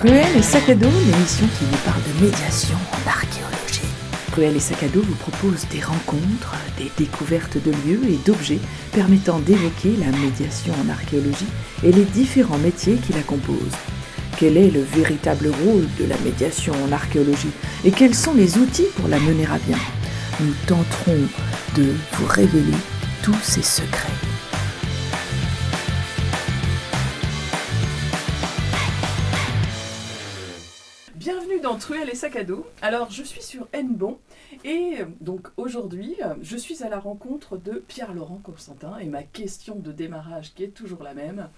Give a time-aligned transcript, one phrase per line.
[0.00, 3.82] Cruel et Sac à dos, l'émission qui vous parle de médiation en archéologie.
[4.32, 8.60] Cruel et Sac à dos vous propose des rencontres, des découvertes de lieux et d'objets
[8.92, 11.48] permettant d'évoquer la médiation en archéologie
[11.84, 13.76] et les différents métiers qui la composent.
[14.38, 17.52] Quel est le véritable rôle de la médiation en archéologie
[17.84, 19.78] et quels sont les outils pour la mener à bien?
[20.40, 21.28] Nous tenterons
[21.76, 22.78] de vous révéler
[23.22, 24.29] tous ces secrets.
[32.10, 32.66] Bienvenue dans Truel et Sac à dos.
[32.82, 34.18] Alors, je suis sur Nbon
[34.64, 39.22] et euh, donc aujourd'hui, euh, je suis à la rencontre de Pierre-Laurent Constantin et ma
[39.22, 41.48] question de démarrage qui est toujours la même.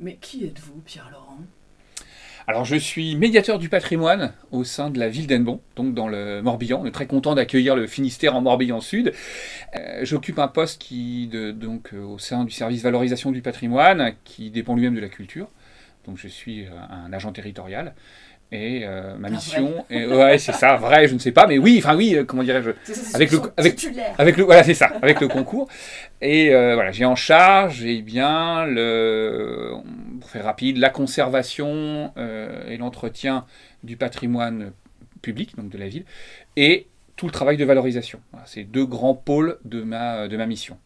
[0.00, 1.38] Mais qui êtes-vous, Pierre-Laurent?
[2.46, 6.40] Alors, je suis médiateur du patrimoine au sein de la ville d'Enbon, donc dans le
[6.40, 6.88] Morbihan.
[6.90, 9.12] Très content d'accueillir le Finistère en Morbihan Sud.
[9.76, 14.74] Euh, j'occupe un poste qui, donc, au sein du service valorisation du patrimoine, qui dépend
[14.74, 15.48] lui-même de la culture.
[16.06, 17.94] Donc, je suis un agent territorial.
[18.50, 21.76] Et euh, ma mission, et, ouais, c'est ça, vrai, je ne sais pas, mais oui,
[21.78, 22.70] enfin oui, euh, comment dirais-je,
[23.14, 25.68] avec le, avec, avec le, voilà, c'est ça, avec le concours.
[26.22, 29.74] Et euh, voilà, j'ai en charge, eh bien, le,
[30.18, 33.44] pour faire rapide, la conservation et l'entretien
[33.82, 34.72] du patrimoine
[35.20, 36.06] public, donc de la ville,
[36.56, 38.20] et tout le travail de valorisation.
[38.32, 40.78] Voilà, c'est deux grands pôles de ma, de ma mission.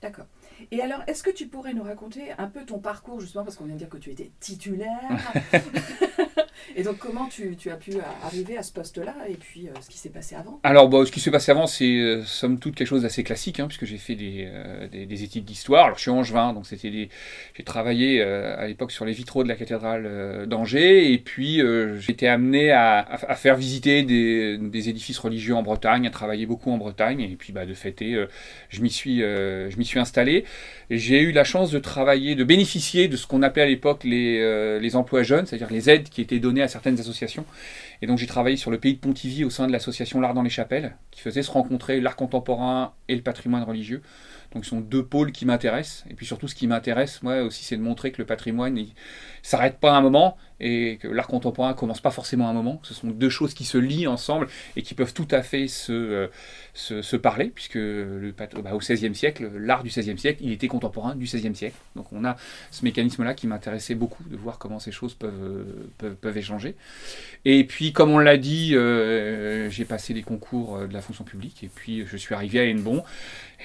[0.00, 0.26] D'accord.
[0.70, 3.64] Et alors, est-ce que tu pourrais nous raconter un peu ton parcours, justement, parce qu'on
[3.64, 5.10] vient de dire que tu étais titulaire?
[6.76, 7.92] Et donc, comment tu, as pu
[8.24, 10.60] arriver à ce poste-là et puis euh, ce qui s'est passé avant?
[10.62, 13.60] Alors, bon, ce qui s'est passé avant, c'est euh, somme toute quelque chose d'assez classique,
[13.60, 15.86] hein, puisque j'ai fait des, euh, des, des, études d'histoire.
[15.86, 17.08] Alors, je suis angevin, donc c'était des...
[17.56, 21.60] j'ai travaillé à l'époque sur les vitraux de la cathédrale d'Angers, et puis
[21.98, 26.78] j'ai été amené à, faire visiter des, édifices religieux en Bretagne, à travailler beaucoup en
[26.78, 28.02] Bretagne, et puis bah, de fait,
[28.68, 30.44] je m'y suis, je suis installé.
[30.90, 34.78] J'ai eu la chance de travailler, de bénéficier de ce qu'on appelait à l'époque les,
[34.80, 37.44] les emplois jeunes, c'est-à-dire les aides qui étaient données à certaines associations.
[38.02, 40.42] Et donc j'ai travaillé sur le pays de Pontivy au sein de l'association L'Art dans
[40.42, 44.02] les Chapelles, qui faisait se rencontrer l'art contemporain et le patrimoine religieux.
[44.52, 46.04] Donc ce sont deux pôles qui m'intéressent.
[46.10, 48.84] Et puis surtout, ce qui m'intéresse, moi aussi, c'est de montrer que le patrimoine ne
[49.42, 52.80] s'arrête pas à un moment et que l'art contemporain commence pas forcément à un moment.
[52.82, 55.92] Ce sont deux choses qui se lient ensemble et qui peuvent tout à fait se,
[55.92, 56.26] euh,
[56.74, 61.24] se, parler, puisque bah, au XVIe siècle, l'art du XVIe siècle, il était contemporain du
[61.24, 61.76] XVIe siècle.
[61.96, 62.36] Donc on a
[62.70, 66.74] ce mécanisme-là qui m'intéressait beaucoup, de voir comment ces choses peuvent, peuvent, peuvent échanger.
[67.46, 71.64] Et puis, comme on l'a dit, euh, j'ai passé les concours de la fonction publique
[71.64, 73.02] et puis je suis arrivé à Hennebon.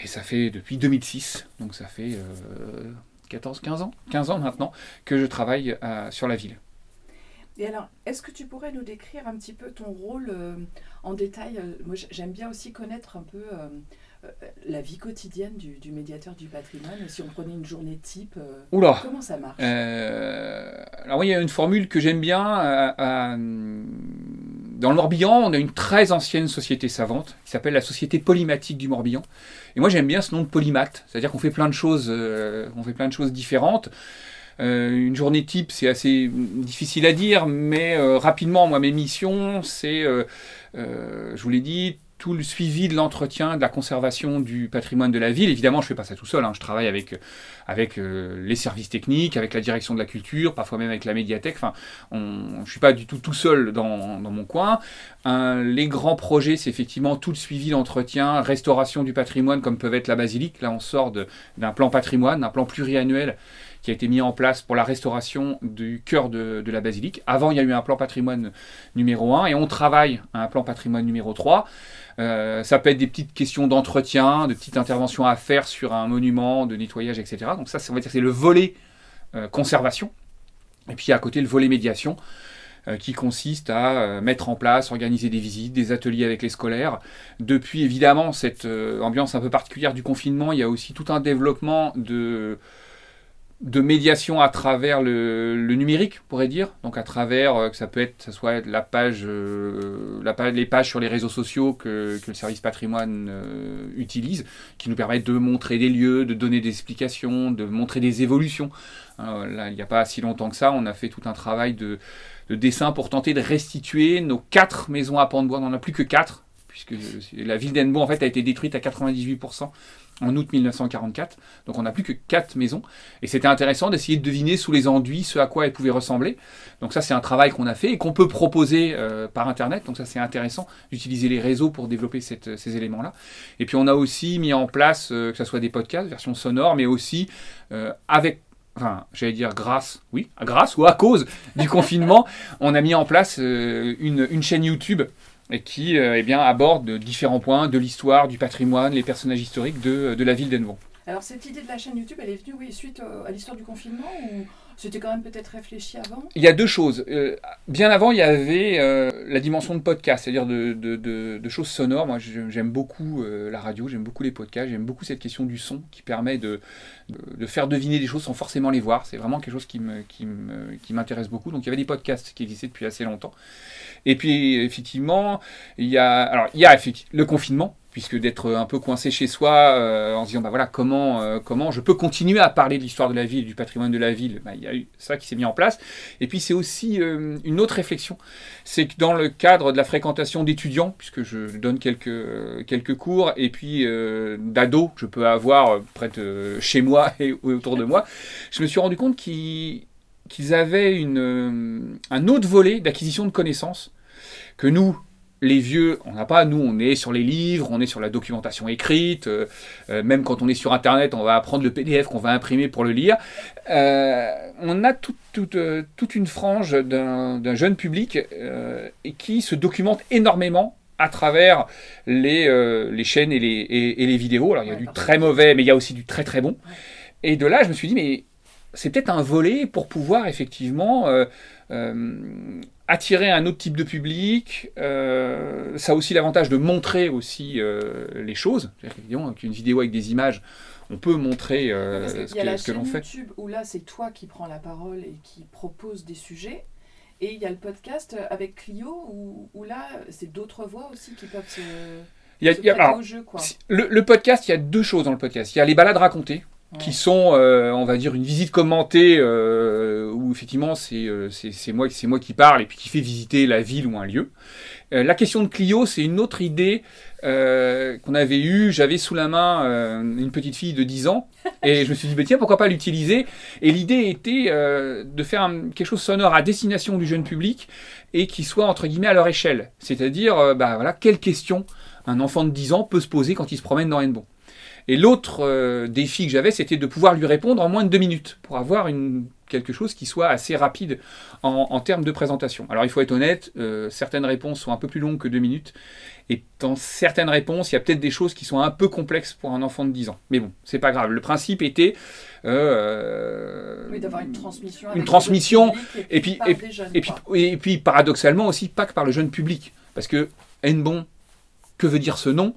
[0.03, 2.17] Et ça fait depuis 2006, donc ça fait
[3.29, 4.71] 14, euh, 15 ans, 15 ans maintenant,
[5.05, 6.57] que je travaille euh, sur la ville.
[7.57, 10.55] Et alors, est-ce que tu pourrais nous décrire un petit peu ton rôle euh,
[11.03, 13.43] en détail Moi, j'aime bien aussi connaître un peu
[14.67, 17.07] la vie quotidienne du, médiateur du patrimoine.
[17.07, 18.37] Si on prenait une journée type,
[18.71, 19.61] comment ça marche?
[19.61, 22.93] Alors oui, il y a une formule que j'aime bien
[24.77, 28.77] dans le Morbihan, on a une très ancienne société savante qui s'appelle la Société Polymatique
[28.77, 29.21] du Morbihan.
[29.75, 32.67] Et moi, j'aime bien ce nom de polymath, c'est-à-dire qu'on fait plein de choses, euh,
[32.75, 33.89] on fait plein de choses différentes.
[34.59, 39.63] Euh, une journée type, c'est assez difficile à dire, mais euh, rapidement, moi, mes missions,
[39.63, 40.03] c'est,
[40.73, 41.97] je vous l'ai dit,
[42.33, 45.49] le suivi de l'entretien, de la conservation du patrimoine de la ville.
[45.49, 46.43] Évidemment, je ne fais pas ça tout seul.
[46.43, 46.51] Hein.
[46.53, 47.19] Je travaille avec,
[47.67, 51.13] avec euh, les services techniques, avec la direction de la culture, parfois même avec la
[51.13, 51.57] médiathèque.
[52.11, 54.79] Je ne suis pas du tout tout seul dans, dans mon coin.
[55.25, 60.07] les grands projets, c'est effectivement tout le suivi d'entretien, restauration du patrimoine, comme peuvent être
[60.07, 60.61] la basilique.
[60.61, 61.11] Là, on sort
[61.57, 63.37] d'un plan patrimoine, d'un plan pluriannuel
[63.85, 67.21] qui a été mis en place pour la restauration du cœur de, la basilique.
[67.27, 68.51] Avant, il y a eu un plan patrimoine
[68.95, 71.67] numéro 1 et on travaille à un plan patrimoine numéro 3.
[72.17, 76.07] Euh, ça peut être des petites questions d'entretien, de petites interventions à faire sur un
[76.07, 77.51] monument, de nettoyage, etc.
[77.55, 78.73] Donc ça, on va dire c'est le volet
[79.35, 80.11] euh, conservation.
[80.89, 82.17] Et puis à côté, le volet médiation
[82.87, 87.01] euh, qui consiste à mettre en place, organiser des visites, des ateliers avec les scolaires.
[87.39, 91.19] Depuis évidemment cette ambiance un peu particulière du confinement, il y a aussi tout un
[91.19, 92.57] développement de
[93.61, 96.73] de médiation à travers le, numérique, on pourrait dire.
[96.83, 100.53] Donc à travers, euh, que ça peut être, ça soit la page, euh, la page,
[100.53, 104.45] les pages sur les réseaux sociaux que, le service patrimoine euh, utilise,
[104.77, 108.69] qui nous permettent de montrer des lieux, de donner des explications, de montrer des évolutions.
[109.17, 111.73] là, il n'y a pas si longtemps que ça, on a fait tout un travail
[111.73, 111.97] de,
[112.49, 115.59] de dessin pour tenter de restituer nos quatre maisons à pans de bois.
[115.59, 116.44] On n'en a plus que quatre,
[116.75, 116.93] puisque
[117.31, 119.69] la ville d'Enbo en fait a été détruite à 98%
[120.19, 121.37] en août 1944.
[121.67, 122.81] Donc on n'a plus que quatre maisons.
[123.21, 126.35] Et c'était intéressant d'essayer de deviner sous les enduits ce à quoi elles pouvaient ressembler.
[126.81, 129.85] Donc ça c'est un travail qu'on a fait et qu'on peut proposer euh, par Internet.
[129.85, 133.13] Donc ça c'est intéressant d'utiliser les réseaux pour développer ces éléments-là.
[133.59, 136.33] Et puis on a aussi mis en place, euh, que ce soit des podcasts, version
[136.33, 137.29] sonore, mais aussi
[137.71, 138.41] euh, avec
[138.75, 141.25] enfin, j'allais dire grâce, oui, grâce ou à cause
[141.55, 142.27] du confinement,
[142.59, 145.03] on a mis en place une, chaîne YouTube
[145.51, 150.15] et qui eh bien, aborde différents points de l'histoire, du patrimoine, les personnages historiques de,
[150.15, 150.77] de la ville d'Envon.
[151.07, 153.63] Alors cette idée de la chaîne YouTube, elle est venue oui, suite à l'histoire du
[153.63, 154.11] confinement
[154.77, 157.05] c'était quand même peut-être réfléchi avant Il y a deux choses.
[157.07, 157.37] Euh,
[157.67, 162.07] bien avant, il y avait euh, la dimension de podcast, c'est-à-dire de, de, choses sonores.
[162.07, 165.57] Moi, j'aime beaucoup euh, la radio, j'aime beaucoup les podcasts, j'aime beaucoup cette question du
[165.57, 166.59] son qui permet de,
[167.45, 169.05] faire deviner des choses sans forcément les voir.
[169.05, 170.07] C'est vraiment quelque chose qui m'intéresse
[170.81, 171.51] qui qui beaucoup.
[171.51, 173.31] Donc il y avait des podcasts qui existaient depuis assez longtemps.
[174.05, 175.39] Et puis effectivement,
[175.77, 176.77] il y a, alors, il y a
[177.13, 180.67] le confinement puisque d'être un peu coincé chez soi euh, en se disant bah voilà
[180.67, 183.89] comment euh, comment je peux continuer à parler de l'histoire de la ville, du patrimoine
[183.89, 185.79] de la ville, bah, il y a eu ça qui s'est mis en place.
[186.19, 188.17] Et puis c'est aussi euh, une autre réflexion,
[188.65, 193.47] c'est que dans le cadre de la fréquentation d'étudiants, puisque je donne quelques cours et
[193.47, 193.87] puis
[194.39, 198.03] d'ados je peux avoir près de chez moi et, autour de moi,
[198.51, 203.93] je me suis rendu compte qu'ils avaient un autre volet d'acquisition de connaissances
[204.57, 204.99] que nous,
[205.45, 208.09] les vieux, on n'a pas, nous on est sur les livres, on est sur la
[208.09, 209.45] documentation écrite, euh,
[209.89, 212.67] euh, même quand on est sur Internet, on va apprendre le PDF qu'on va imprimer
[212.67, 213.15] pour le lire.
[213.69, 214.31] Euh,
[214.61, 218.19] on a toute une frange d'un jeune public
[219.17, 221.65] qui se documente énormément à travers
[222.07, 224.53] les, chaînes et les, vidéos.
[224.53, 226.41] Alors il y a du très mauvais, mais il y a aussi du très très
[226.41, 226.57] bon.
[227.23, 228.23] Et de là, je me suis dit, mais
[228.75, 231.07] c'est peut-être un volet pour pouvoir effectivement
[232.87, 234.71] attirer un autre type de public.
[234.77, 238.71] Euh, ça a aussi l'avantage de montrer aussi euh, les choses.
[238.83, 240.41] Évidemment, avec une vidéo avec des images,
[240.89, 242.99] on peut montrer euh, ce, que, l'on fait.
[242.99, 246.65] YouTube où là, c'est toi qui prends la parole et qui propose des sujets.
[247.21, 251.27] Et il y a le podcast avec Clio où, là, c'est d'autres voix aussi qui
[251.27, 251.61] peuvent se.
[252.41, 253.39] Il y a, au jeu, quoi.
[253.69, 255.55] Le, le, podcast, il y a deux choses dans le podcast.
[255.55, 256.43] Il y a les balades racontées,
[256.79, 261.87] qui sont, euh, on va dire, une visite commentée euh, où effectivement euh, c'est moi,
[262.03, 264.31] moi qui parle et puis qui fait visiter la ville ou un lieu.
[264.91, 266.83] la question de Clio, c'est une autre idée
[267.21, 268.71] qu'on avait eue.
[268.71, 271.27] J'avais sous la main une petite fille de 10 ans
[271.63, 273.25] et je me suis dit, bah, tiens, pourquoi pas l'utiliser?
[273.61, 277.67] Et l'idée était de faire quelque chose sonore à destination du jeune public
[278.13, 279.71] et qui soit entre guillemets à leur échelle.
[279.79, 281.65] C'est-à-dire, bah, voilà, quelle question
[282.07, 284.25] un enfant de 10 ans peut se poser quand il se promène dans Hennebon.
[284.87, 287.97] Et l'autre euh, défi que j'avais, c'était de pouvoir lui répondre en moins de deux
[287.97, 290.99] minutes, pour avoir une, quelque chose qui soit assez rapide
[291.43, 292.65] en, termes de présentation.
[292.69, 295.39] Alors il faut être honnête, euh, certaines réponses sont un peu plus longues que deux
[295.39, 295.73] minutes,
[296.29, 299.33] et dans certaines réponses, il y a peut-être des choses qui sont un peu complexes
[299.33, 300.17] pour un enfant de 10 ans.
[300.31, 301.11] Mais bon, c'est pas grave.
[301.11, 301.95] Le principe était...
[302.45, 304.89] Euh, oui, d'avoir une transmission.
[304.95, 305.73] Une transmission,
[306.09, 309.29] et puis, et, puis, et, puis, et puis paradoxalement aussi, pas que par le jeune
[309.29, 309.73] public.
[309.93, 310.29] Parce que,
[310.63, 311.05] bon,
[311.77, 312.55] que veut dire ce nom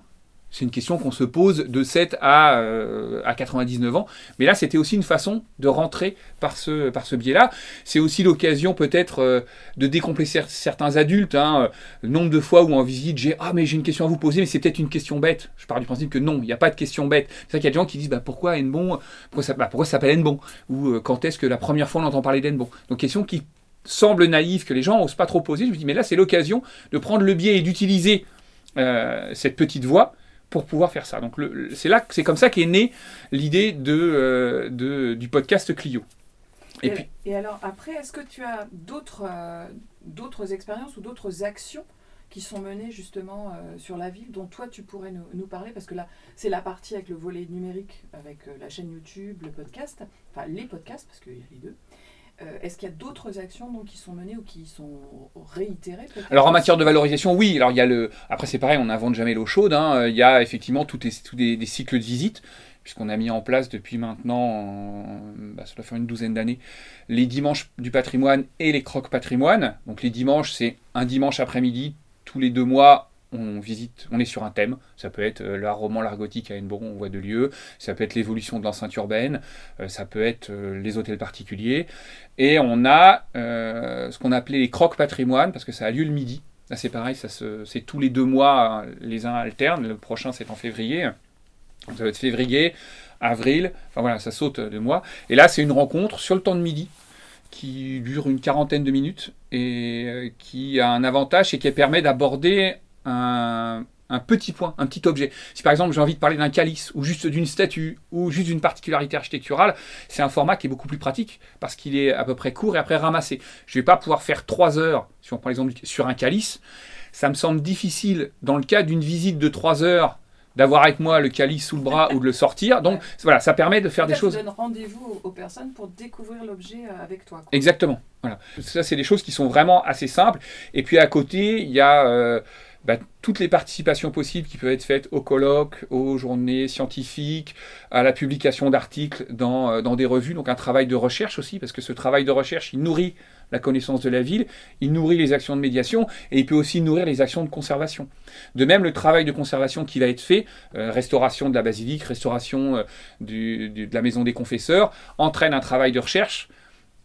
[0.50, 4.06] c'est une question qu'on se pose de 7 à, euh, à 99 ans.
[4.39, 7.50] Mais là, c'était aussi une façon de rentrer par ce, par ce biais-là.
[7.85, 9.41] C'est aussi l'occasion peut-être euh,
[9.77, 11.35] de décomplexer certains adultes.
[11.35, 11.69] Hein.
[12.03, 14.17] Le nombre de fois où en visite, j'ai Ah, mais j'ai une question à vous
[14.17, 15.50] poser, mais c'est peut-être une question bête.
[15.59, 17.29] Je pars du principe que non, il n'y a pas de question bête.
[17.29, 18.99] C'est ça qu'il y a des gens qui disent bah, Pourquoi Hennebon
[19.31, 20.41] Pourquoi ça, bah, ça s'appelle Hennebon
[20.71, 23.43] Ou euh, quand est-ce que la première fois on entend parler d'Hennebon Donc, question qui
[23.85, 25.67] semble naïve, que les gens n'osent pas trop poser.
[25.67, 28.25] Je me dis Mais là, c'est l'occasion de prendre le biais et d'utiliser
[29.35, 30.15] cette petite voix
[30.50, 31.21] pour pouvoir faire ça.
[31.21, 31.35] Donc
[31.75, 32.93] c'est là, c'est comme ça qu'est née
[33.33, 36.02] l'idée de, euh, de, du podcast Clio.
[36.83, 39.67] Et, puis, et alors après, est-ce que tu as d'autres euh,
[40.02, 41.85] d'autres expériences ou d'autres actions
[42.31, 45.73] qui sont menées justement euh, sur la ville dont toi tu pourrais nous, nous parler?
[45.73, 49.50] Parce que là c'est la partie avec le volet numérique avec la chaîne YouTube, le
[49.50, 51.75] podcast, enfin les podcasts parce qu'il y a les deux.
[52.40, 55.00] Euh, est-ce qu'il y a d'autres actions donc, qui sont menées ou qui sont
[55.52, 57.57] réitérées Alors en matière de valorisation, oui.
[57.57, 58.11] Alors il y a le.
[58.30, 59.73] Après c'est pareil, on n'invente jamais l'eau chaude.
[59.73, 60.07] Hein.
[60.07, 60.99] Il y a effectivement tous
[61.35, 62.42] des, des, cycles de visite
[62.85, 65.04] puisqu'on a mis en place depuis maintenant,
[65.37, 66.59] bah, ça doit faire une douzaine d'années,
[67.11, 69.76] les dimanches du patrimoine et les croques patrimoine.
[69.87, 74.25] Donc les dimanches, c'est un dimanche après-midi tous les deux mois on visite, on est
[74.25, 74.76] sur un thème.
[74.97, 77.50] Ça peut être euh, l'art roman, l'art gothique à Hennebon, on voit de lieux.
[77.78, 79.40] Ça peut être l'évolution de l'enceinte urbaine.
[79.80, 81.87] Euh, ça peut être euh, les hôtels particuliers.
[82.38, 86.11] Et on a ce qu'on appelait les croques patrimoine, parce que ça a lieu le
[86.11, 86.40] midi.
[86.70, 89.88] Là, c'est pareil, ça c'est tous les deux mois, les uns alternent.
[89.88, 91.11] Le prochain, c'est en février.
[91.97, 92.75] Ça va être février,
[93.20, 93.73] avril.
[93.88, 95.02] Enfin voilà, ça saute de mois.
[95.30, 96.88] Et là, c'est une rencontre sur le temps de midi
[97.50, 102.76] qui dure une quarantaine de minutes et qui a un avantage, et qui permet d'aborder
[103.09, 105.31] un, petit point, un petit objet.
[105.55, 108.47] Si par exemple j'ai envie de parler d'un calice, ou juste d'une statue, ou juste
[108.47, 109.75] d'une particularité architecturale,
[110.09, 112.77] c'est un format qui est beaucoup plus pratique, parce qu'il est à peu près court
[112.77, 113.41] et après ramassé.
[113.67, 116.61] Je ne vais pas pouvoir faire trois heures, si on prend l'exemple sur un calice.
[117.12, 120.19] Ça me semble difficile, dans le cas d'une visite de trois heures,
[120.59, 122.83] d'avoir avec moi le calice sous le bras ou de le sortir.
[122.83, 124.37] Donc voilà, ça permet de faire des choses.
[124.37, 127.43] Tu donnes rendez-vous aux, personnes pour découvrir l'objet euh, avec toi.
[127.53, 128.00] Exactement.
[128.23, 128.41] Voilà.
[128.61, 130.41] Ça, c'est des choses qui sont vraiment assez simples.
[130.75, 132.41] Et puis à côté, il y a euh,
[132.88, 137.54] bah, toutes les participations possibles qui peuvent être faites au colloque, aux journées scientifiques,
[137.90, 141.59] à la publication d'articles dans, euh, dans, des revues, donc un travail de recherche aussi,
[141.59, 143.14] parce que ce travail de recherche, il nourrit
[143.52, 144.47] la connaissance de la ville,
[144.80, 148.09] il nourrit les actions de médiation et il peut aussi nourrir les actions de conservation.
[148.54, 152.04] De même, le travail de conservation qui va être fait, euh, restauration de la basilique,
[152.04, 152.85] restauration euh,
[153.21, 156.49] de la maison des confesseurs, entraîne un travail de recherche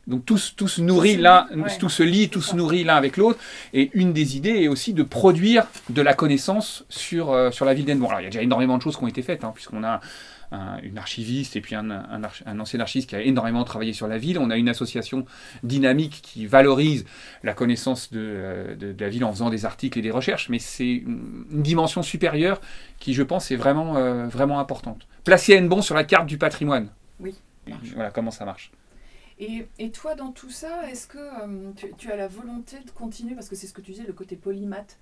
[0.07, 1.47] donc tout, se nourrit l'un,
[1.79, 3.39] tout se lie, tout se nourrit l'un avec l'autre.
[3.73, 7.73] Et une des idées est aussi de produire de la connaissance sur, euh, sur la
[7.73, 8.07] ville d'Enbon.
[8.07, 10.01] Alors il y a déjà énormément de choses qui ont été faites, hein, puisqu'on a
[10.83, 14.37] une archiviste et puis un, un, ancien archiviste qui a énormément travaillé sur la ville.
[14.37, 15.25] On a une association
[15.63, 17.05] dynamique qui valorise
[17.43, 20.59] la connaissance de, euh, de, la ville en faisant des articles et des recherches, mais
[20.59, 22.61] c'est une, dimension supérieure
[22.99, 25.07] qui, je pense, est vraiment, euh, vraiment importante.
[25.23, 26.89] Placer Enbon sur la carte du patrimoine.
[27.19, 27.33] Oui.
[27.95, 28.71] Voilà comment ça marche.
[29.79, 33.35] Et, toi, dans tout ça, est-ce que euh, tu, as la volonté de continuer?
[33.35, 34.97] Parce que c'est ce que tu disais, le côté polymath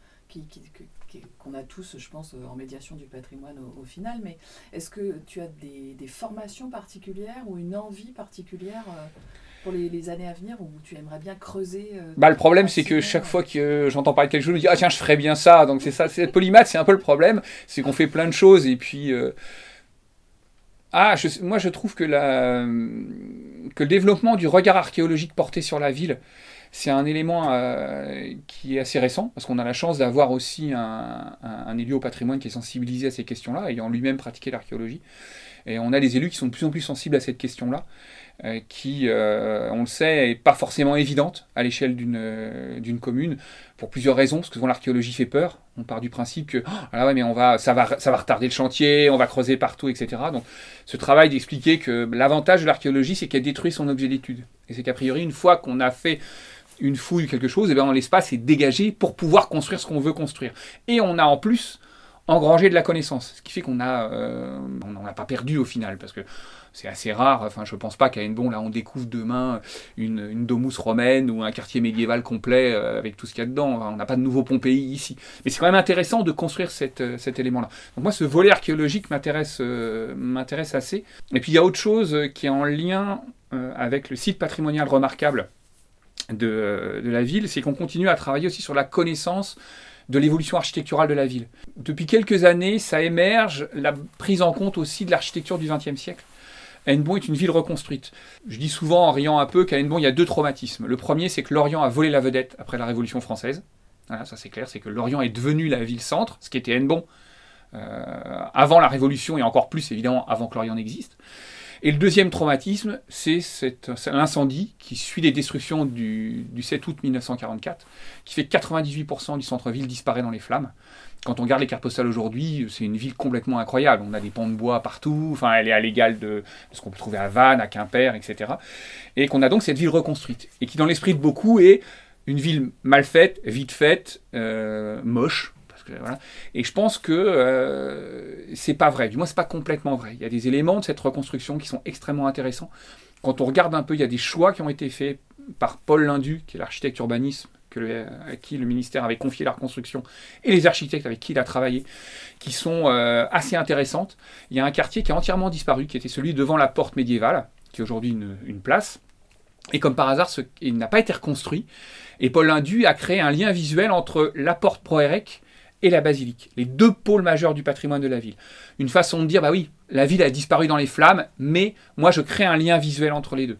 [1.39, 4.19] qu'on a tous, je pense, en médiation du patrimoine au, final.
[4.23, 4.37] Mais
[4.73, 9.05] est-ce que tu as des, formations particulières ou une envie particulière euh,
[9.63, 12.83] pour les, années à venir où tu aimerais bien creuser euh, bah, Le problème, c'est
[12.83, 14.97] que chaque fois que j'entends parler de quelque chose, je me dis Ah, tiens, je
[14.97, 15.65] ferais bien ça.
[15.65, 17.41] Donc, c'est ça, c'est polymath, c'est un peu le problème.
[17.67, 19.11] C'est qu'on fait plein de choses et puis.
[20.93, 26.19] Ah, moi je trouve que, le développement du regard archéologique porté sur la ville,
[26.71, 30.73] c'est un élément euh, qui est assez récent, parce qu'on a la chance d'avoir aussi
[30.73, 35.01] un, un, élu au patrimoine qui est sensibilisé à ces questions-là, ayant lui-même pratiqué l'archéologie.
[35.65, 37.85] Et on a des élus qui sont de plus en plus sensibles à cette question-là.
[38.43, 43.37] Euh, qui, euh, on le sait, n'est pas forcément évidente à l'échelle euh, d'une commune,
[43.77, 45.59] pour plusieurs raisons, parce que souvent l'archéologie fait peur.
[45.77, 48.17] On part du principe que oh, ah ouais, mais on va, ça, va, ça va
[48.17, 50.23] retarder le chantier, on va creuser partout, etc.
[50.33, 50.43] Donc
[50.87, 54.43] ce travail d'expliquer que l'avantage de l'archéologie, c'est qu'elle détruit son objet d'étude.
[54.69, 56.17] Et c'est qu'a priori, une fois qu'on a fait
[56.79, 59.99] une fouille, quelque chose, et eh bien l'espace est dégagé pour pouvoir construire ce qu'on
[59.99, 60.51] veut construire.
[60.87, 61.79] Et on a en plus
[62.31, 64.09] engrangé de la connaissance, ce qui fait qu'on a,
[64.83, 66.21] on n'en a pas perdu au final, parce que
[66.73, 67.43] c'est assez rare.
[67.43, 69.61] Enfin, je pense pas qu'à Hennebon, là, on découvre demain
[69.97, 73.47] une, une, domus romaine ou un quartier médiéval complet euh, avec tout ce qu'il y
[73.47, 73.79] a dedans.
[73.81, 75.17] on n'a pas de nouveau Pompéi ici.
[75.43, 76.69] Mais c'est quand même intéressant de construire
[77.01, 77.69] euh, cet élément-là.
[77.95, 80.15] Donc moi, ce volet archéologique m'intéresse euh,
[80.73, 81.03] assez.
[81.33, 83.21] Et puis il y a autre chose qui est en lien
[83.75, 85.49] avec le site patrimonial remarquable
[86.29, 89.57] de la ville, c'est qu'on continue à travailler aussi sur la connaissance
[90.11, 91.47] de l'évolution architecturale de la ville.
[91.77, 96.23] Depuis quelques années, ça émerge la prise en compte aussi de l'architecture du XXe siècle.
[96.85, 98.11] Hennebon est une ville reconstruite.
[98.47, 100.85] Je dis souvent en riant un peu qu'à Hennebon, il y a deux traumatismes.
[100.85, 103.63] Le premier, c'est que Lorient a volé la vedette après la Révolution française.
[104.07, 107.05] Voilà, ça c'est clair, c'est que Lorient est devenu la ville-centre, ce qui était Hennebon
[107.73, 111.17] euh, avant la Révolution et encore plus évidemment avant que Lorient n'existe.
[111.83, 113.41] Et le deuxième traumatisme, c'est
[114.07, 117.87] l'incendie qui suit les destructions du, du 7 août 1944,
[118.23, 120.71] qui fait 98% du centre-ville disparaît dans les flammes
[121.25, 124.03] quand on regarde les cartes postales aujourd'hui, c'est une ville complètement incroyable.
[124.07, 126.89] On a des ponts de bois partout, enfin, elle est à l'égal de, ce qu'on
[126.89, 128.53] peut trouver à Vannes, à Quimper, etc.
[129.15, 131.81] Et qu'on a donc cette ville reconstruite, et qui, dans l'esprit de beaucoup, est
[132.25, 135.53] une ville mal faite, vite faite, euh, moche.
[135.91, 136.19] Que, voilà.
[136.53, 139.09] Et je pense que euh, c'est pas vrai.
[139.09, 140.13] Du moins, c'est pas complètement vrai.
[140.13, 142.69] Il y a des éléments de cette reconstruction qui sont extrêmement intéressants.
[143.21, 145.19] Quand on regarde un peu, il y a des choix qui ont été faits
[145.59, 150.03] par Paul Lindu, qui est l'architecte urbanisme à qui le ministère avait confié la reconstruction,
[150.43, 151.83] et les architectes avec qui il a travaillé,
[152.39, 154.17] qui sont euh, assez intéressantes.
[154.49, 156.95] Il y a un quartier qui a entièrement disparu, qui était celui devant la porte
[156.95, 158.99] médiévale, qui est aujourd'hui une, place.
[159.73, 160.29] Et comme par hasard,
[160.59, 161.65] il n'a pas été reconstruit.
[162.19, 165.40] Et Paul Lindu a créé un lien visuel entre la porte Proérec
[165.83, 168.35] et la basilique, les deux pôles majeurs du patrimoine de la ville.
[168.79, 172.11] Une façon de dire, bah oui, la ville a disparu dans les flammes, mais moi
[172.11, 173.57] je crée un lien visuel entre les deux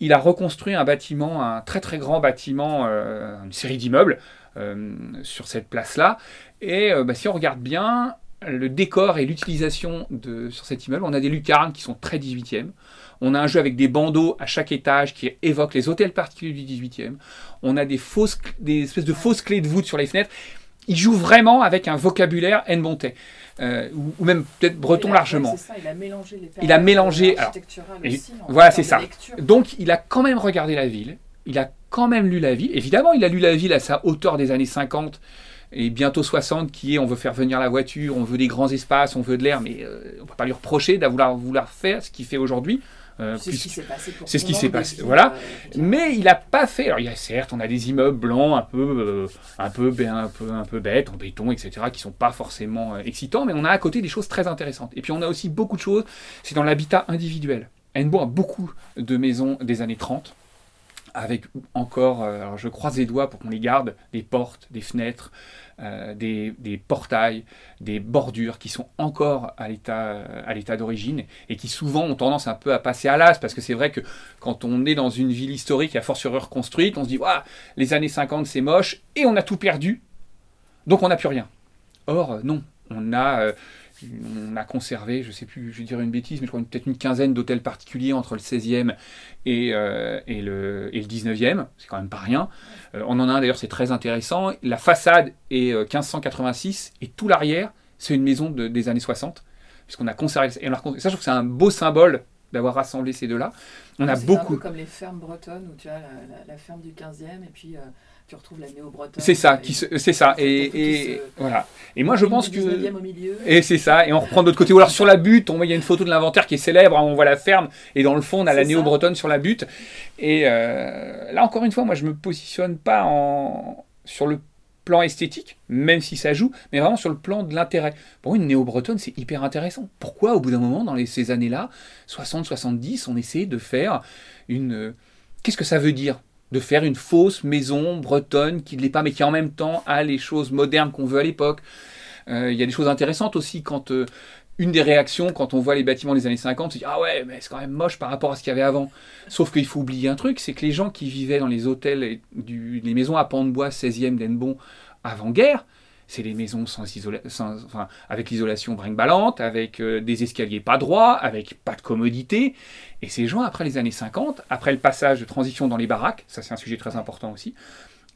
[0.00, 4.18] il a reconstruit un bâtiment, un très très grand bâtiment, euh, une série d'immeubles
[4.56, 6.18] euh, sur cette place-là.
[6.60, 8.14] Et euh, bah, si on regarde bien,
[8.46, 10.06] le décor et l'utilisation
[10.50, 12.68] sur cet immeuble, on a des lucarnes qui sont très 18e.
[13.20, 16.52] On a un jeu avec des bandeaux à chaque étage qui évoquent les hôtels particuliers
[16.52, 17.14] du 18e.
[17.62, 20.30] On a des, fausses, des espèces de fausses clés de voûte sur les fenêtres.
[20.88, 23.14] Il joue vraiment avec un vocabulaire Nbontais.
[23.60, 25.56] Euh, ou, même peut-être breton largement.
[25.80, 27.36] il a mélangé les Il a mélangé.
[28.48, 29.00] voilà, c'est ça.
[29.38, 31.18] Donc, il a quand même regardé la ville.
[31.44, 32.70] Il a quand même lu la ville.
[32.74, 35.20] Évidemment, il a lu la ville à sa hauteur des années 50
[35.72, 38.68] et bientôt 60, qui est on veut faire venir la voiture, on veut des grands
[38.68, 41.68] espaces, on veut de l'air, mais euh, on ne peut pas lui reprocher d'avoir vouloir
[41.68, 42.80] faire ce qu'il fait aujourd'hui.
[43.18, 44.14] C'est ce qui s'est passé.
[44.26, 45.34] C'est ce qui s'est passé, voilà.
[45.76, 46.86] Mais il n'a pas fait.
[46.86, 49.26] Alors, il y a, certes, on a des immeubles blancs un peu,
[49.58, 53.44] un peu, un peu, un peu bêtes, en béton, etc., qui sont pas forcément excitants,
[53.44, 54.92] mais on a à côté des choses très intéressantes.
[54.94, 56.04] Et puis, on a aussi beaucoup de choses.
[56.42, 57.68] C'est dans l'habitat individuel.
[57.94, 60.34] Hennebeau a beaucoup de maisons des années 30
[61.14, 65.32] avec encore, alors je croise les doigts pour qu'on les garde, des portes, des fenêtres,
[65.80, 67.44] euh, des, portails,
[67.80, 72.74] des bordures qui sont encore à l'état, d'origine et qui souvent ont tendance un peu
[72.74, 74.00] à passer à l'as parce que c'est vrai que
[74.40, 77.20] quand on est dans une ville historique à force reconstruite, on se dit
[77.76, 80.02] les années 50 c'est moche et on a tout perdu,
[80.88, 81.46] donc on n'a plus rien.
[82.08, 83.52] Or non, on a euh,
[84.04, 86.86] on a conservé, je sais plus, je vais dire une bêtise, mais je crois peut-être
[86.86, 88.94] une quinzaine d'hôtels particuliers entre le 16e
[89.46, 92.48] et, euh, et, le, et le 19e, c'est quand même pas rien.
[92.94, 94.52] Euh, on en a un d'ailleurs, c'est très intéressant.
[94.62, 99.44] La façade est 1586 euh, et tout l'arrière, c'est une maison des années 60,
[99.86, 100.50] puisqu'on a conservé.
[100.60, 103.52] Et on a, ça, je trouve que c'est un beau symbole d'avoir rassemblé ces deux-là.
[103.98, 104.54] On a beaucoup.
[104.54, 106.00] Un peu comme les fermes bretonnes où tu as
[106.46, 107.76] la, ferme du 15e et puis
[108.28, 109.22] tu retrouves la néo-bretonne.
[109.24, 110.34] C'est ça, qui c'est ça.
[110.36, 111.66] Et, voilà.
[111.96, 112.60] Et moi, je pense que.
[112.60, 113.38] Au milieu.
[113.46, 114.06] Et c'est ça.
[114.06, 114.74] Et on reprend de l'autre côté.
[114.74, 116.58] Ou alors sur la butte, on il y a une photo de l'inventaire qui est
[116.58, 116.94] célèbre.
[116.96, 117.68] On voit la ferme.
[117.94, 119.66] Et dans le fond, on a la néo-bretonne sur la butte.
[120.18, 123.86] Et euh, là, encore une fois, moi, je me positionne pas en...
[124.04, 124.40] sur le
[124.84, 127.94] plan esthétique, même si ça joue, mais vraiment sur le plan de l'intérêt.
[128.20, 129.88] Pour une néo-bretonne, c'est hyper intéressant.
[130.00, 131.70] Pourquoi, au bout d'un moment, dans les, ces années-là,
[132.08, 134.02] 60-70, on essaie de faire
[134.48, 134.94] une.
[135.42, 136.20] Qu'est-ce que ça veut dire?
[136.52, 139.82] De faire une fausse maison bretonne qui ne l'est pas, mais qui en même temps
[139.86, 141.60] a les choses modernes qu'on veut à l'époque.
[142.28, 144.06] Euh, il y a des choses intéressantes aussi quand euh,
[144.58, 147.38] une des réactions quand on voit les bâtiments des années 50, c'est ah ouais, mais
[147.40, 148.90] c'est quand même moche par rapport à ce qu'il y avait avant.
[149.28, 152.02] Sauf qu'il faut oublier un truc, c'est que les gens qui vivaient dans les hôtels,
[152.02, 154.56] et les maisons à pans de bois 16e d'Enbon
[155.04, 155.64] avant-guerre,
[156.08, 156.84] c'est les maisons sans,
[157.64, 162.54] enfin, avec l'isolation brinque-ballante, avec euh, des escaliers pas droits, avec pas de commodité.
[163.02, 166.24] Et ces gens, après les années 50, après le passage de transition dans les baraques,
[166.26, 167.54] ça c'est un sujet très important aussi,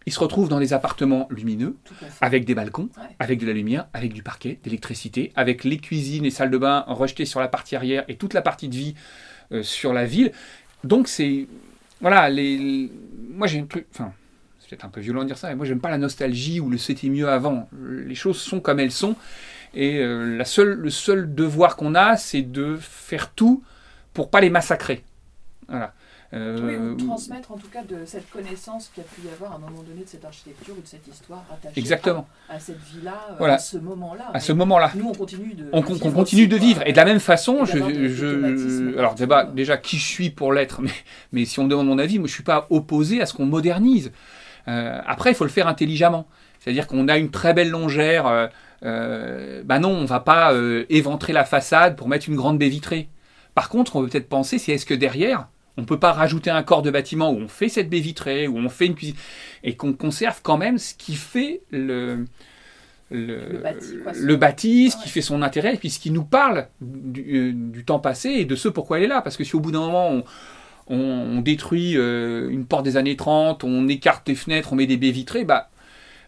[0.06, 1.76] ils se retrouvent dans des appartements lumineux,
[2.20, 6.30] avec des balcons, avec de la lumière, avec du parquet, d'électricité, avec les cuisines et
[6.30, 8.94] salles de bain rejetées sur la partie arrière et toute la partie de vie
[9.52, 10.32] euh, sur la ville.
[10.82, 11.46] Donc c'est...
[12.00, 12.90] Voilà, les,
[13.30, 13.86] moi j'ai un truc...
[13.94, 14.12] Enfin,
[14.72, 16.78] c'est un peu violent de dire ça, mais moi j'aime pas la nostalgie ou le
[16.78, 17.68] c'était mieux avant.
[17.82, 19.16] Les choses sont comme elles sont.
[19.74, 23.62] Et euh, la seule, le seul devoir qu'on a, c'est de faire tout
[24.14, 25.04] pour pas les massacrer.
[25.68, 25.92] Voilà.
[26.34, 29.52] Euh, oui, transmettre en tout cas de cette connaissance qu'il y a pu y avoir
[29.52, 32.26] à un moment donné de cette architecture ou de cette histoire rattachée Exactement.
[32.48, 33.54] À, cette vie-là, euh, voilà.
[33.54, 34.30] à ce moment-là.
[34.32, 34.92] À ce moment-là.
[34.94, 36.14] Nous, on continue de, on, vivre.
[36.14, 36.82] continue de vivre.
[36.86, 40.80] Et de la même façon, je, je alors débat, déjà qui je suis pour l'être,
[40.82, 40.90] mais,
[41.32, 43.44] mais si on me demande mon avis, moi je suis pas opposé à ce qu'on
[43.44, 44.10] modernise.
[44.68, 46.26] Euh, après, il faut le faire intelligemment.
[46.60, 48.26] C'est-à-dire qu'on a une très belle longère.
[48.26, 48.46] Euh,
[48.84, 50.52] euh, bah non, on va pas
[50.88, 53.08] éventrer la façade pour mettre une grande baie vitrée.
[53.54, 56.50] Par contre, on peut peut-être penser, c'est est-ce que derrière, on ne peut pas rajouter
[56.50, 59.16] un corps de bâtiment où on fait cette baie vitrée, où on fait une cuisine,
[59.62, 62.26] et qu'on conserve quand même ce qui fait le,
[63.10, 67.84] le, bâti, ce qui fait son intérêt, et puis ce qui nous parle du, du,
[67.84, 69.20] temps passé et de ce pourquoi elle est là.
[69.22, 70.24] Parce que si au bout d'un moment, on,
[70.86, 74.96] on, détruit euh, une porte des années 30, on écarte les fenêtres, on met des
[74.96, 75.70] baies vitrées, bah,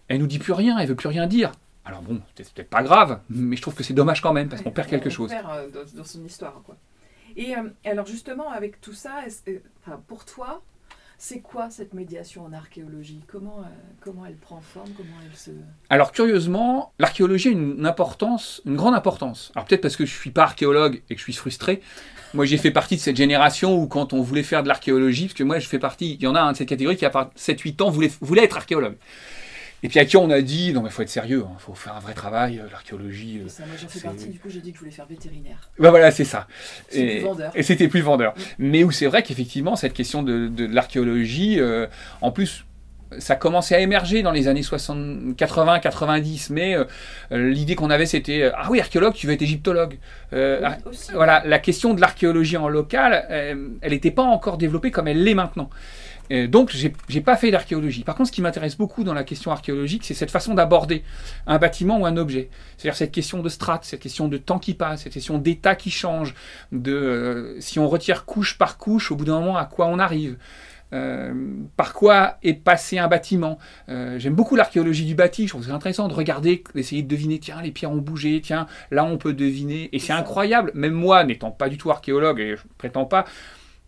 [0.09, 1.53] elle nous dit plus rien, elle veut plus rien dire.
[1.85, 4.63] Alors bon, c'est peut-être pas grave, mais je trouve que c'est dommage quand même, parce
[4.63, 5.31] qu'on perd quelque chose.
[5.33, 6.77] On perd euh, dans, son histoire, quoi.
[7.37, 9.21] Et euh, alors justement, avec tout ça,
[10.07, 10.63] pour toi,
[11.19, 13.21] c'est quoi cette médiation en archéologie?
[13.27, 13.65] Comment,
[14.01, 14.91] comment elle prend forme?
[14.97, 15.51] Comment elle se...
[15.91, 19.53] Alors curieusement, l'archéologie a une importance, une grande importance.
[19.55, 21.83] Alors peut-être parce que je suis pas archéologue et que je suis frustré,
[22.35, 25.35] moi, j'ai fait partie de cette génération où, quand on voulait faire de l'archéologie, parce
[25.35, 27.11] que moi, je fais partie, il y en a un de cette catégorie qui, à
[27.11, 28.97] part 7-8 ans, voulait, voulait être archéologue.
[29.85, 31.75] Et puis à qui on a dit, non mais faut être sérieux, il hein, faut
[31.75, 33.41] faire un vrai travail, euh, l'archéologie.
[33.41, 35.69] Euh, moi j'en fais partie, du coup j'ai dit que je voulais faire vétérinaire.
[35.79, 36.49] Ben voilà, c'est ça.
[36.91, 37.23] Et,
[37.55, 38.33] et c'était plus vendeur.
[38.33, 38.43] Mm.
[38.61, 41.87] Mais où c'est vrai qu'effectivement cette question de, de, l'archéologie, euh,
[42.23, 42.65] en plus
[43.19, 46.85] ça commençait à émerger dans les années 60, 80, 90, mais euh,
[47.31, 49.99] l'idée qu'on avait c'était euh, ah oui archéologue, tu veux être égyptologue.
[50.33, 50.79] Euh, ah,
[51.13, 55.35] voilà, la question de l'archéologie en local, elle n'était pas encore développée comme elle l'est
[55.35, 55.71] maintenant.
[56.49, 58.03] donc j'ai pas fait d'archéologie.
[58.03, 61.05] Par contre, ce qui m'intéresse beaucoup dans la question archéologique, c'est cette façon d'aborder
[61.47, 62.49] un bâtiment ou un objet.
[62.77, 65.91] C'est-à-dire cette question de strates, cette question de temps qui passe, cette question d'état qui
[65.91, 66.35] change,
[66.73, 70.37] de si on retire couche par couche, au bout d'un moment à quoi on arrive.
[70.95, 71.35] Euh,
[71.77, 73.59] par quoi est passé un bâtiment.
[73.89, 77.41] Euh, j'aime beaucoup l'archéologie du bâti, je trouve c'est intéressant de regarder, d'essayer de deviner,
[77.41, 81.25] tiens, les pierres ont bougé, tiens, là on peut deviner, et c'est incroyable, même moi,
[81.25, 83.25] n'étant pas du tout archéologue, et je prétends pas,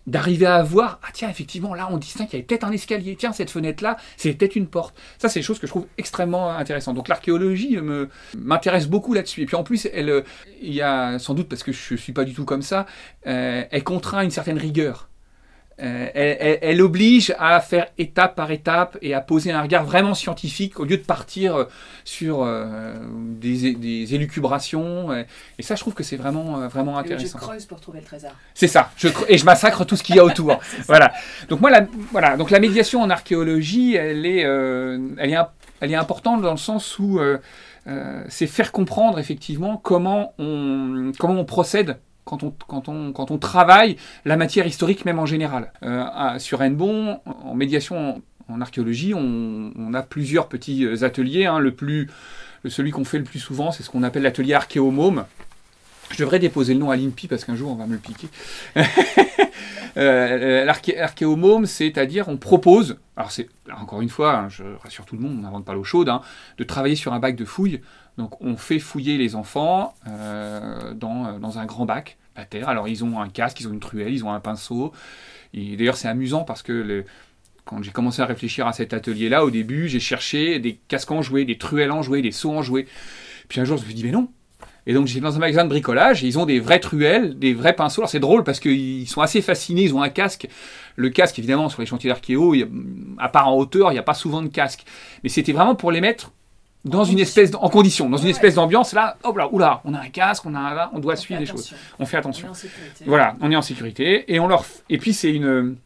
[0.07, 3.17] d'arriver à voir, ah tiens, effectivement, là, on distingue qu'il y avait peut-être un escalier,
[3.17, 4.97] tiens, cette fenêtre-là, c'est peut-être une porte.
[5.19, 6.95] Ça, c'est des choses que je trouve extrêmement intéressantes.
[6.95, 7.79] Donc l'archéologie
[8.37, 9.43] m'intéresse beaucoup là-dessus.
[9.43, 10.23] Et puis en plus, elle,
[10.63, 12.87] il y a sans doute, parce que je ne suis pas du tout comme ça,
[13.27, 15.09] euh, elle contraint une certaine rigueur.
[15.79, 20.81] Euh, elle, oblige à faire étape par étape et à poser un regard vraiment scientifique
[20.81, 21.65] au lieu de partir euh,
[22.03, 25.13] sur euh, des, élucubrations.
[25.59, 27.39] Et, ça, je trouve que c'est vraiment, vraiment intéressant.
[27.39, 28.31] Et je creuse pour trouver le trésor.
[28.55, 28.91] C'est ça.
[28.97, 30.59] Je et je massacre tout ce qu'il y a autour.
[30.87, 31.13] voilà.
[31.51, 32.39] Donc moi, la, voilà.
[32.39, 35.39] Donc la médiation en archéologie, elle est, elle est,
[35.81, 37.21] elle est importante dans le sens où
[38.29, 43.39] c'est faire comprendre effectivement comment on, comment on procède quand on, quand, on, quand on
[43.39, 45.73] travaille la matière historique même en général.
[45.83, 51.47] Euh, sur Hennebon, en médiation en, archéologie, on, a plusieurs petits euh, ateliers.
[51.47, 51.61] Hein.
[51.61, 52.11] Le plus,
[52.67, 55.25] celui qu'on fait le plus souvent, c'est ce qu'on appelle l'atelier archéomôme.
[56.11, 58.29] Je devrais déposer le nom à l'INPI parce qu'un jour on va me le piquer.
[59.97, 65.23] euh, L'archéomôme, c'est-à-dire on propose, alors c'est encore une fois, hein, je rassure tout le
[65.23, 66.21] monde, on n'invente pas l'eau chaude, hein,
[66.59, 67.81] de travailler sur un bac de fouilles
[68.19, 72.69] donc on fait fouiller les enfants euh, dans, dans, un grand bac à terre.
[72.69, 74.93] Alors ils ont un casque, ils ont une truelle, ils ont un pinceau.
[75.55, 77.05] D'ailleurs c'est amusant parce que
[77.65, 81.23] quand j'ai commencé à réfléchir à cet atelier-là, au début j'ai cherché des casques en
[81.23, 82.87] jouet, des truelles en jouet, des seaux en jouet.
[83.49, 84.31] Puis un jour je me suis dit mais non.
[84.87, 87.55] Et donc j'étais dans un magasin de bricolage et ils ont des vraies truelles, des
[87.55, 88.03] vrais pinceaux.
[88.03, 90.49] Alors c'est drôle parce qu'ils sont assez fascinés, ils ont un casque.
[90.95, 92.55] Le casque évidemment sur les chantiers d'archéo,
[93.19, 94.85] à part en hauteur, il n'y a pas souvent de casque.
[95.25, 96.31] Mais c'était vraiment pour les mettre
[96.85, 100.01] dans une espèce en condition, dans une espèce d'ambiance là, hop là, oula, on a
[100.01, 101.75] un casque, on a un, on doit suivre les choses.
[101.99, 102.49] On fait attention.
[103.07, 105.77] voilà, on est en sécurité et on leur et puis c'est une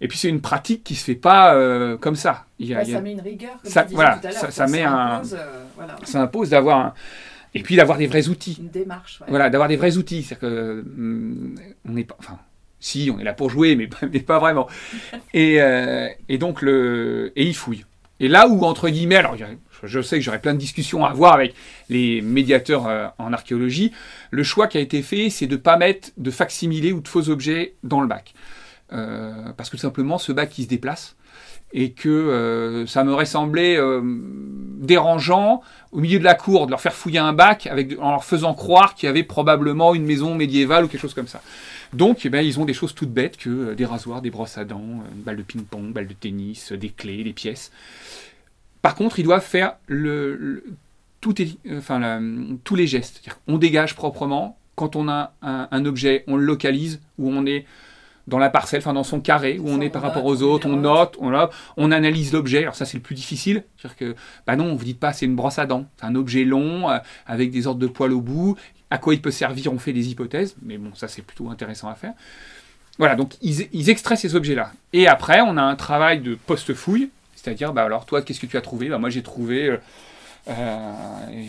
[0.00, 2.46] et puis c'est une pratique qui se fait pas euh, comme ça.
[2.60, 3.52] Il y a, ça met une rigueur.
[3.62, 5.96] Comme ça, voilà, ça, ça, met impose, euh, voilà.
[6.04, 6.94] ça impose d'avoir un,
[7.54, 8.58] et puis d'avoir des vrais outils.
[8.60, 9.20] Une démarche.
[9.28, 11.54] Voilà, d'avoir des vrais outils, c'est que hum,
[11.88, 12.38] on n'est pas, enfin,
[12.80, 14.68] si on est là pour jouer, mais, mais pas vraiment.
[15.34, 17.84] et, euh, et donc le et il fouille.
[18.20, 19.36] Et là où entre guillemets, alors
[19.82, 21.54] je sais que j'aurais plein de discussions à avoir avec
[21.88, 23.92] les médiateurs euh, en archéologie,
[24.30, 27.08] le choix qui a été fait, c'est de ne pas mettre de facsimilés ou de
[27.08, 28.34] faux objets dans le bac.
[28.92, 31.16] Euh, parce que tout simplement, ce bac, il se déplace
[31.72, 33.80] et que euh, ça m'aurait semblé
[34.78, 37.68] dérangeant au milieu de la cour de leur faire fouiller un bac
[38.00, 41.28] en leur faisant croire qu'il y avait probablement une maison médiévale ou quelque chose comme
[41.28, 41.42] ça.
[41.92, 44.64] Donc, eh ben, ils ont des choses toutes bêtes que des rasoirs, des brosses à
[44.64, 44.80] dents,
[45.14, 47.70] une balle de ping-pong, une balle de tennis, des clés, des pièces.
[48.80, 50.64] Par contre, ils doivent faire le,
[51.20, 51.34] tout
[51.70, 52.20] enfin,
[52.64, 53.22] tous les gestes.
[53.46, 54.58] On dégage proprement.
[54.74, 57.66] Quand on a un, objet, on le localise, où on est
[58.26, 60.76] dans la parcelle, enfin dans son carré, où on est par rapport aux autres, on
[60.76, 61.32] note, on,
[61.76, 62.58] on analyse l'objet.
[62.58, 63.64] Alors ça, c'est le plus difficile.
[63.76, 64.14] C'est-à-dire que,
[64.46, 65.86] bah non, vous dites pas c'est une brosse à dents.
[65.98, 68.56] C'est un objet long, euh, avec des ordres de poils au bout.
[68.90, 70.56] À quoi il peut servir On fait des hypothèses.
[70.62, 72.12] Mais bon, ça, c'est plutôt intéressant à faire.
[72.98, 74.72] Voilà, donc ils, ils extraient ces objets-là.
[74.92, 77.10] Et après, on a un travail de post-fouille
[77.42, 78.88] c'est-à-dire, bah, alors toi, qu'est-ce que tu as trouvé?
[78.88, 79.68] Bah, Moi, j'ai trouvé.
[79.68, 79.76] Euh,
[80.48, 80.92] euh,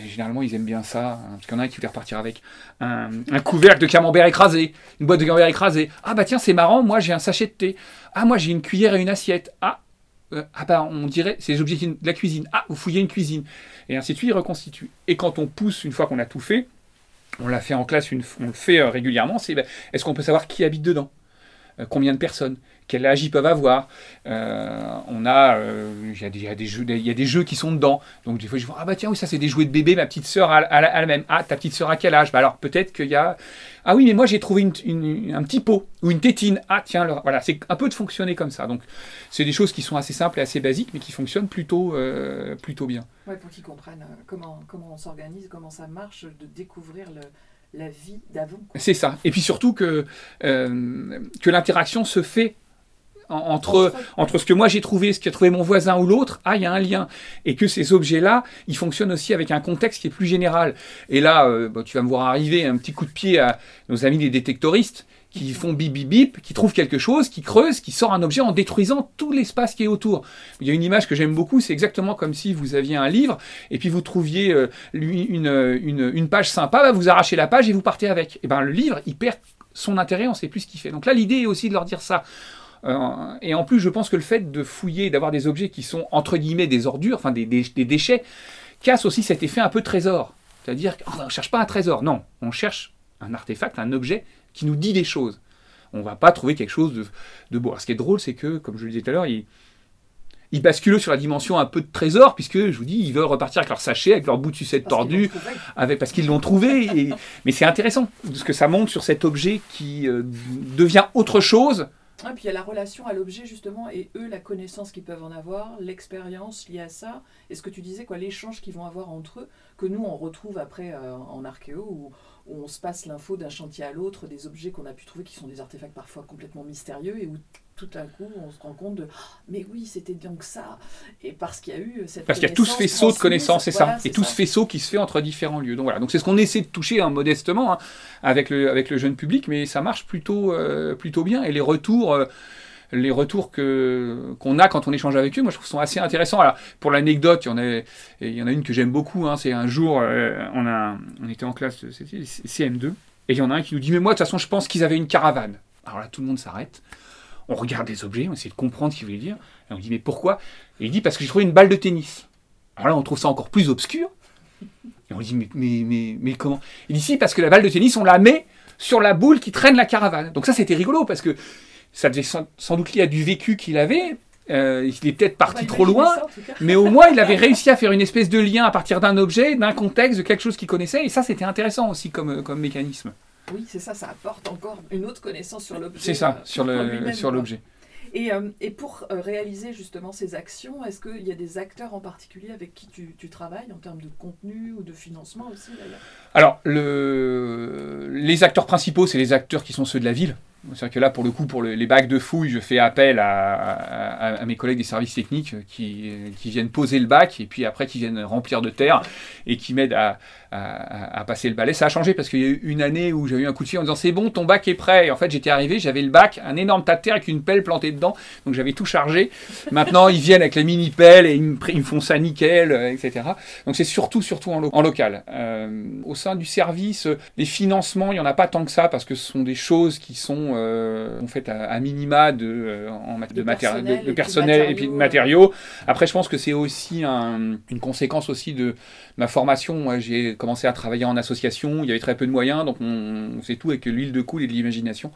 [0.07, 2.41] généralement, ils aiment bien ça, hein, parce qu'il y en a qui voulaient repartir avec
[2.79, 3.09] un,
[3.43, 5.89] couvercle de camembert écrasé, une boîte de camembert écrasé.
[6.03, 7.75] Ah bah tiens, c'est marrant, moi j'ai un sachet de thé.
[8.13, 9.51] Ah, moi j'ai une cuillère et une assiette.
[9.61, 9.79] Ah,
[10.33, 12.47] euh, ah bah on dirait, c'est les objets de la cuisine.
[12.51, 13.43] Ah, vous fouillez une cuisine.
[13.89, 14.91] Et ainsi de suite, ils reconstituent.
[15.07, 16.67] Et quand on pousse, une fois qu'on a tout fait,
[17.39, 20.47] on l'a fait en classe, on le fait régulièrement, c'est bah, est-ce qu'on peut savoir
[20.47, 21.11] qui habite dedans?
[21.89, 22.57] Combien de personnes?
[22.93, 23.87] Quel âge ils peuvent avoir.
[24.27, 25.57] Euh, on a,
[26.03, 28.01] il y, a des jeux, il y a des jeux qui sont dedans.
[28.23, 29.95] Donc des fois je vois ah bah tiens oui ça c'est des jouets de bébé.
[29.95, 31.23] Ma petite sœur a, la même.
[31.27, 32.31] Ah ta petite sœur à quel âge?
[32.31, 33.35] Bah, alors peut-être qu'il y a
[33.83, 36.61] ah oui mais moi j'ai trouvé une, un petit pot ou une tétine.
[36.69, 38.67] Ah tiens voilà c'est un peu de fonctionner comme ça.
[38.67, 38.81] Donc
[39.31, 42.55] c'est des choses qui sont assez simples et assez basiques mais qui fonctionnent plutôt euh,
[42.55, 43.05] plutôt bien.
[43.25, 47.21] Ouais pour qu'ils comprennent euh, comment comment on s'organise, comment ça marche, de découvrir le
[47.75, 48.59] la vie d'avant.
[48.75, 49.17] C'est ça.
[49.23, 50.05] Et puis surtout que,
[50.39, 52.55] que l'interaction se fait
[53.33, 56.55] entre, entre ce que moi j'ai trouvé, ce qu'a trouvé mon voisin ou l'autre, ah,
[56.55, 57.07] il y a un lien.
[57.45, 60.75] Et que ces objets-là, ils fonctionnent aussi avec un contexte qui est plus général.
[61.09, 63.59] Et là, euh, bah, tu vas me voir arriver un petit coup de pied à
[63.89, 67.79] nos amis les détectoristes qui font bip bip bip, qui trouvent quelque chose, qui creusent,
[67.79, 70.23] qui sort un objet en détruisant tout l'espace qui est autour.
[70.61, 73.09] Il y a une image que j'aime beaucoup, c'est exactement comme si vous aviez un
[73.09, 73.39] livre
[73.71, 77.73] et puis vous trouviez euh, une, une, page sympa, bah, vous arrachez la page et
[77.73, 78.39] vous partez avec.
[78.43, 79.37] Et ben le livre, il perd
[79.73, 80.91] son intérêt, on ne sait plus ce qu'il fait.
[80.91, 82.23] Donc là, l'idée est aussi de leur dire ça.
[82.85, 85.83] Euh, et en plus, je pense que le fait de fouiller, d'avoir des objets qui
[85.83, 88.23] sont entre guillemets des ordures, enfin des, déchets,
[88.81, 90.33] casse aussi cet effet un peu trésor.
[90.63, 94.65] C'est-à-dire qu'on ne cherche pas un trésor, non, on cherche un artefact, un objet qui
[94.65, 95.39] nous dit des choses.
[95.93, 96.93] On ne va pas trouver quelque chose
[97.51, 97.69] de, beau.
[97.69, 99.45] Alors, ce qui est drôle, c'est que, comme je le disais tout à l'heure, il,
[100.51, 103.25] ils basculent sur la dimension un peu de trésor, puisque je vous dis, ils veulent
[103.25, 105.55] repartir avec leur sachet, avec leur bout de sucette Parce qu'ils tordu, l'ont trouvé.
[105.75, 106.85] avec, parce qu'ils l'ont trouvé.
[106.99, 107.13] et-
[107.45, 110.23] mais c'est intéressant, parce que ça monte sur cet objet qui euh,
[110.77, 111.87] devient autre chose.
[112.25, 115.03] Ah, puis il y a la relation à l'objet justement et eux la connaissance qu'ils
[115.03, 118.73] peuvent en avoir, l'expérience liée à ça et ce que tu disais quoi l'échange qu'ils
[118.73, 122.11] vont avoir entre eux que nous on retrouve après euh, en archéo
[122.45, 125.23] où on se passe l'info d'un chantier à l'autre des objets qu'on a pu trouver
[125.23, 127.37] qui sont des artefacts parfois complètement mystérieux et où
[127.75, 130.77] tout à coup on se rend compte de Ah, mais oui c'était donc ça
[131.23, 133.17] et parce qu'il y a eu cette Parce qu'il y a tout ce faisceau de
[133.17, 134.07] connaissances, c'est voilà, ça.
[134.07, 134.29] Et tout ça.
[134.29, 135.75] ce faisceau qui se fait entre différents lieux.
[135.75, 135.99] Donc voilà.
[135.99, 137.77] Donc c'est ce qu'on essaie de toucher hein, modestement hein,
[138.21, 141.43] avec, le, avec le jeune public, mais ça marche plutôt, euh, plutôt bien.
[141.43, 142.13] Et les retours.
[142.13, 142.25] euh,
[142.93, 145.99] les retours que qu'on a quand on échange avec eux, moi je trouve sont assez
[145.99, 146.39] intéressants.
[146.39, 147.81] Alors pour l'anecdote, il y en a,
[148.21, 149.27] il y en a une que j'aime beaucoup.
[149.27, 152.93] hein, c'est un jour, euh, on a, on était en classe, c'était CM2, et
[153.33, 154.67] il y en a un qui nous dit mais moi de toute façon je pense
[154.67, 155.57] qu'ils avaient une caravane.
[155.85, 156.81] Alors là tout le monde s'arrête,
[157.49, 159.35] on regarde les objets, on essaie de comprendre ce qu'il voulait dire,
[159.69, 160.39] et on dit mais pourquoi?
[160.79, 162.27] Et il dit parce que j'ai trouvé une balle de tennis.
[162.75, 164.09] Alors là on trouve ça encore plus obscur.
[165.09, 166.61] Et on dit mais mais mais, mais comment?
[166.89, 168.45] Il dit si parce que la balle de tennis on la met
[168.77, 170.31] sur la boule qui traîne la caravane.
[170.31, 171.35] Donc ça c'était rigolo parce que
[171.93, 174.17] ça devait sans, sans doute lier à du vécu qu'il avait.
[174.49, 176.27] Euh, il est peut-être parti trop loin, ça,
[176.59, 179.15] mais au moins il avait réussi à faire une espèce de lien à partir d'un
[179.15, 182.59] objet, d'un contexte, de quelque chose qu'il connaissait, et ça c'était intéressant aussi comme, comme
[182.59, 183.13] mécanisme.
[183.53, 186.65] oui c'est ça ça apporte encore une autre connaissance sur l'objet C'est ça, euh, sur
[186.65, 187.61] le l'objet.
[188.13, 191.93] Et, euh, et pour euh, réaliser justement ces actions, est-ce qu'il y a des acteurs
[191.93, 195.71] en particulier avec qui tu, tu travailles en termes de contenu ou de financement aussi
[195.79, 195.99] d'ailleurs?
[196.35, 198.09] Alors, le...
[198.11, 200.35] les acteurs principaux, c'est les acteurs qui sont ceux de la ville.
[200.73, 203.19] C'est-à-dire que là, pour le coup, pour le- les bacs de fouilles, je fais appel
[203.19, 207.85] à, mes collègues des services techniques qui, qui viennent poser le bac et puis après
[207.85, 209.01] qui viennent remplir de terre
[209.45, 210.17] et qui m'aident à,
[211.25, 211.73] passer le balai.
[211.73, 213.63] Ça a changé parce qu'il y a eu une année où j'ai eu un coup
[213.63, 215.07] de fil en disant c'est bon, ton bac est prêt.
[215.07, 217.41] Et en fait, j'étais arrivé, j'avais le bac, un énorme tas de terre avec une
[217.43, 218.15] pelle plantée dedans.
[218.45, 219.31] Donc j'avais tout chargé.
[219.71, 223.21] Maintenant, ils viennent avec la mini pelle et ils me, font ça nickel, euh, etc.
[223.65, 225.23] Donc c'est surtout, surtout en, lo- en local.
[225.29, 228.71] Euh, au sein du service, euh, les financements, il n'y en a pas tant que
[228.71, 232.31] ça parce que ce sont des choses qui sont euh, en fait à, à minima
[232.31, 234.87] de, euh, en de, De matéri- personnel de- et de puis de personnel et puis
[234.87, 235.53] de matériaux, matériaux.
[235.87, 238.75] Après, je pense que c'est aussi un- une conséquence aussi de
[239.17, 239.75] ma formation.
[239.75, 241.83] Moi, j'ai commencé à travailler en association.
[241.83, 244.21] Il y avait très peu de moyens, donc on, on faisait tout avec l'huile de
[244.21, 245.11] coule et de l'imagination.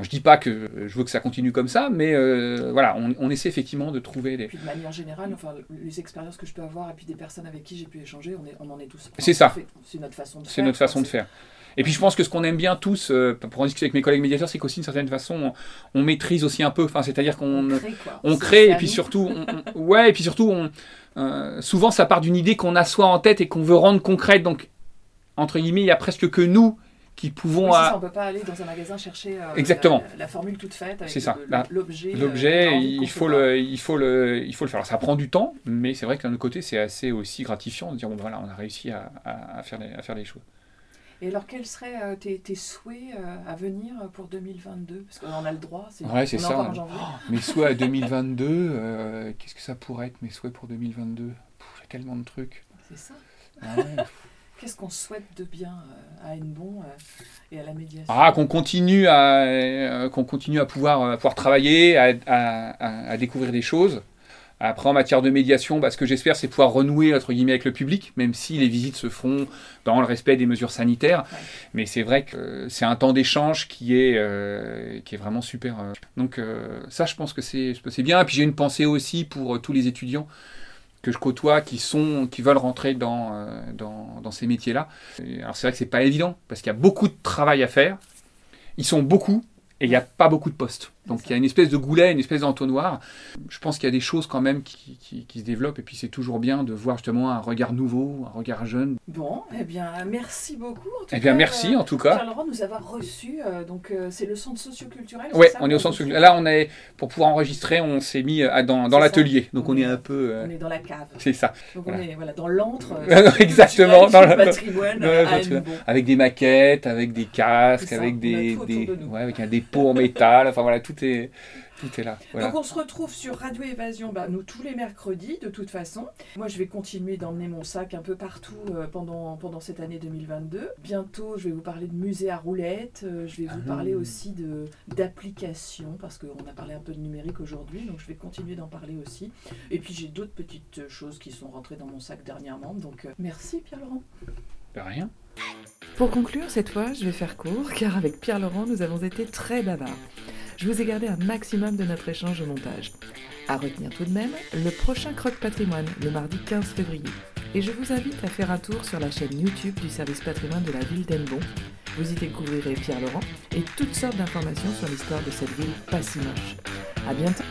[0.00, 3.14] Je dis pas que je veux que ça continue comme ça, mais euh, voilà, on,
[3.18, 4.44] on essaie effectivement de trouver des.
[4.44, 7.16] Et puis de manière générale, enfin, les expériences que je peux avoir et puis des
[7.16, 9.10] personnes avec qui j'ai pu échanger, on, est, on en est tous.
[9.18, 9.52] C'est ça.
[9.82, 10.54] C'est notre façon de faire.
[10.54, 11.26] C'est notre façon de faire.
[11.76, 13.94] Et puis je pense que ce qu'on aime bien tous, euh, pour en discuter avec
[13.94, 15.52] mes collègues médiateurs, c'est qu'aussi d'une certaine façon,
[15.94, 16.84] on, on maîtrise aussi un peu.
[16.84, 19.28] Enfin, c'est-à-dire qu'on On crée on crée et puis surtout,
[19.74, 20.70] on- ouais, et puis surtout, on,
[21.16, 24.00] euh, souvent ça part d'une idée qu'on a soi en tête et qu'on veut rendre
[24.00, 24.42] concrète.
[24.44, 24.70] Donc
[25.36, 26.78] entre guillemets, il y a presque que nous
[27.18, 30.02] qui pouvons Oui, à- ça, on peut pas aller dans un magasin chercher euh, Exactement.
[30.12, 31.36] La, la formule toute faite C'est ça.
[31.70, 32.14] l'objet.
[32.14, 32.80] euh, l'objet.
[32.80, 34.78] il faut le, il faut le, il faut le faire.
[34.78, 37.42] Alors, ça prend du temps, mais c'est vrai que d'un autre côté, c'est assez aussi
[37.42, 40.14] gratifiant de dire bon voilà, on a réussi à, à- à faire les, à faire
[40.14, 40.42] les choses.
[41.20, 45.32] Et alors, quels seraient euh, tes, tes souhaits euh, à venir pour 2022 Parce qu'on
[45.32, 45.88] en a le droit.
[45.90, 46.56] C'est, Ouais, c'est ça.
[46.56, 46.94] en janvier.
[47.30, 51.34] Mes souhaits à 2022, euh, qu'est-ce que ça pourrait être mes souhaits pour 2022 Pff,
[51.78, 52.64] Il y a tellement de trucs.
[52.88, 53.14] C'est ça.
[53.60, 53.84] Ah ouais.
[54.60, 55.72] Qu'est-ce qu'on souhaite de bien
[56.24, 56.88] euh, à Hennebon euh,
[57.52, 61.34] et à la médiation Ah, qu'on continue à, euh, qu'on continue à pouvoir, à pouvoir
[61.36, 64.02] travailler, à, à- à- à découvrir des choses.
[64.60, 67.64] Après, en matière de médiation, bah, ce que j'espère, c'est pouvoir renouer entre guillemets avec
[67.64, 69.46] le public, même si les visites se feront
[69.84, 71.20] dans le respect des mesures sanitaires.
[71.32, 71.38] Ouais.
[71.74, 75.76] Mais c'est vrai que c'est un temps d'échange qui est, euh, qui est vraiment super.
[76.16, 78.20] Donc euh, ça, je pense que c'est, c'est bien.
[78.20, 80.26] Et puis j'ai une pensée aussi pour tous les étudiants
[81.08, 84.88] que je côtoie qui sont qui veulent rentrer dans, euh, dans, ces métiers-là.
[85.40, 87.66] Alors c'est vrai que c'est pas évident parce qu'il y a beaucoup de travail à
[87.66, 87.96] faire.
[88.76, 89.42] Ils sont beaucoup
[89.80, 90.92] et il n'y a pas beaucoup de postes.
[91.08, 93.00] Donc il y a une espèce de goulet, une espèce d'entonnoir.
[93.48, 95.82] Je pense qu'il y a des choses quand même qui, qui- qui se développent et
[95.82, 98.96] puis c'est toujours bien de voir justement un regard nouveau, un regard jeune.
[99.08, 100.88] Bon, eh bien, merci beaucoup.
[101.00, 102.16] En tout Eh bien cas, merci euh, en tout cas.
[102.16, 103.38] Pierre Laurent nous avoir reçus.
[103.46, 105.30] euh, donc, euh, c'est le centre socioculturel.
[105.32, 105.98] Ça, on est au centre.
[105.98, 109.48] retrouve Là, on est pour pouvoir enregistrer, on s'est mis à- dans, l'atelier.
[109.52, 110.30] Donc On on est est- un peu.
[110.32, 111.06] euh, On est dans la cave.
[111.18, 111.52] c'est ça.
[111.74, 112.00] Donc Voilà.
[112.00, 112.92] on est voilà, dans l'antre.
[113.40, 115.62] Exactement, dans le patrimoine dans à.
[115.86, 120.46] Avec des maquettes, avec des casques, avec des, des- ouais, avec un dépôt en métal.
[120.48, 121.30] Enfin voilà, tout est
[121.80, 122.18] tout est là.
[122.32, 122.48] Voilà.
[122.48, 126.08] Donc on se retrouve sur Radio Évasion, bah, nous tous les mercredis de toute façon.
[126.36, 129.98] Moi je vais continuer d'emmener mon sac un peu partout euh, pendant, pendant cette année
[129.98, 130.70] 2022.
[130.82, 133.68] Bientôt je vais vous parler de musée à roulettes, euh, je vais vous Ah.
[133.68, 138.06] parler aussi de d'applications parce qu'on a parlé un peu de numérique aujourd'hui, donc je
[138.06, 139.30] vais continuer d'en parler aussi.
[139.70, 143.10] Et puis j'ai d'autres petites choses qui sont rentrées dans mon sac dernièrement, donc euh,
[143.18, 144.02] merci Pierre-Laurent.
[144.74, 145.08] De rien.
[145.96, 149.24] Pour conclure, cette fois, je vais faire court, car avec Pierre Laurent, nous avons été
[149.24, 149.88] très bavards.
[150.58, 152.90] Je vous ai gardé un maximum de notre échange au montage.
[153.46, 157.04] À retenir tout de même, le prochain Croque Patrimoine, le mardi 15 février.
[157.54, 160.64] Et je vous invite à faire un tour sur la chaîne YouTube du service patrimoine
[160.64, 161.38] de la ville d'Enbon.
[161.96, 163.20] Vous y découvrirez Pierre Laurent
[163.54, 166.56] et toutes sortes d'informations sur l'histoire de cette ville pas si moche.
[167.08, 167.44] À bientôt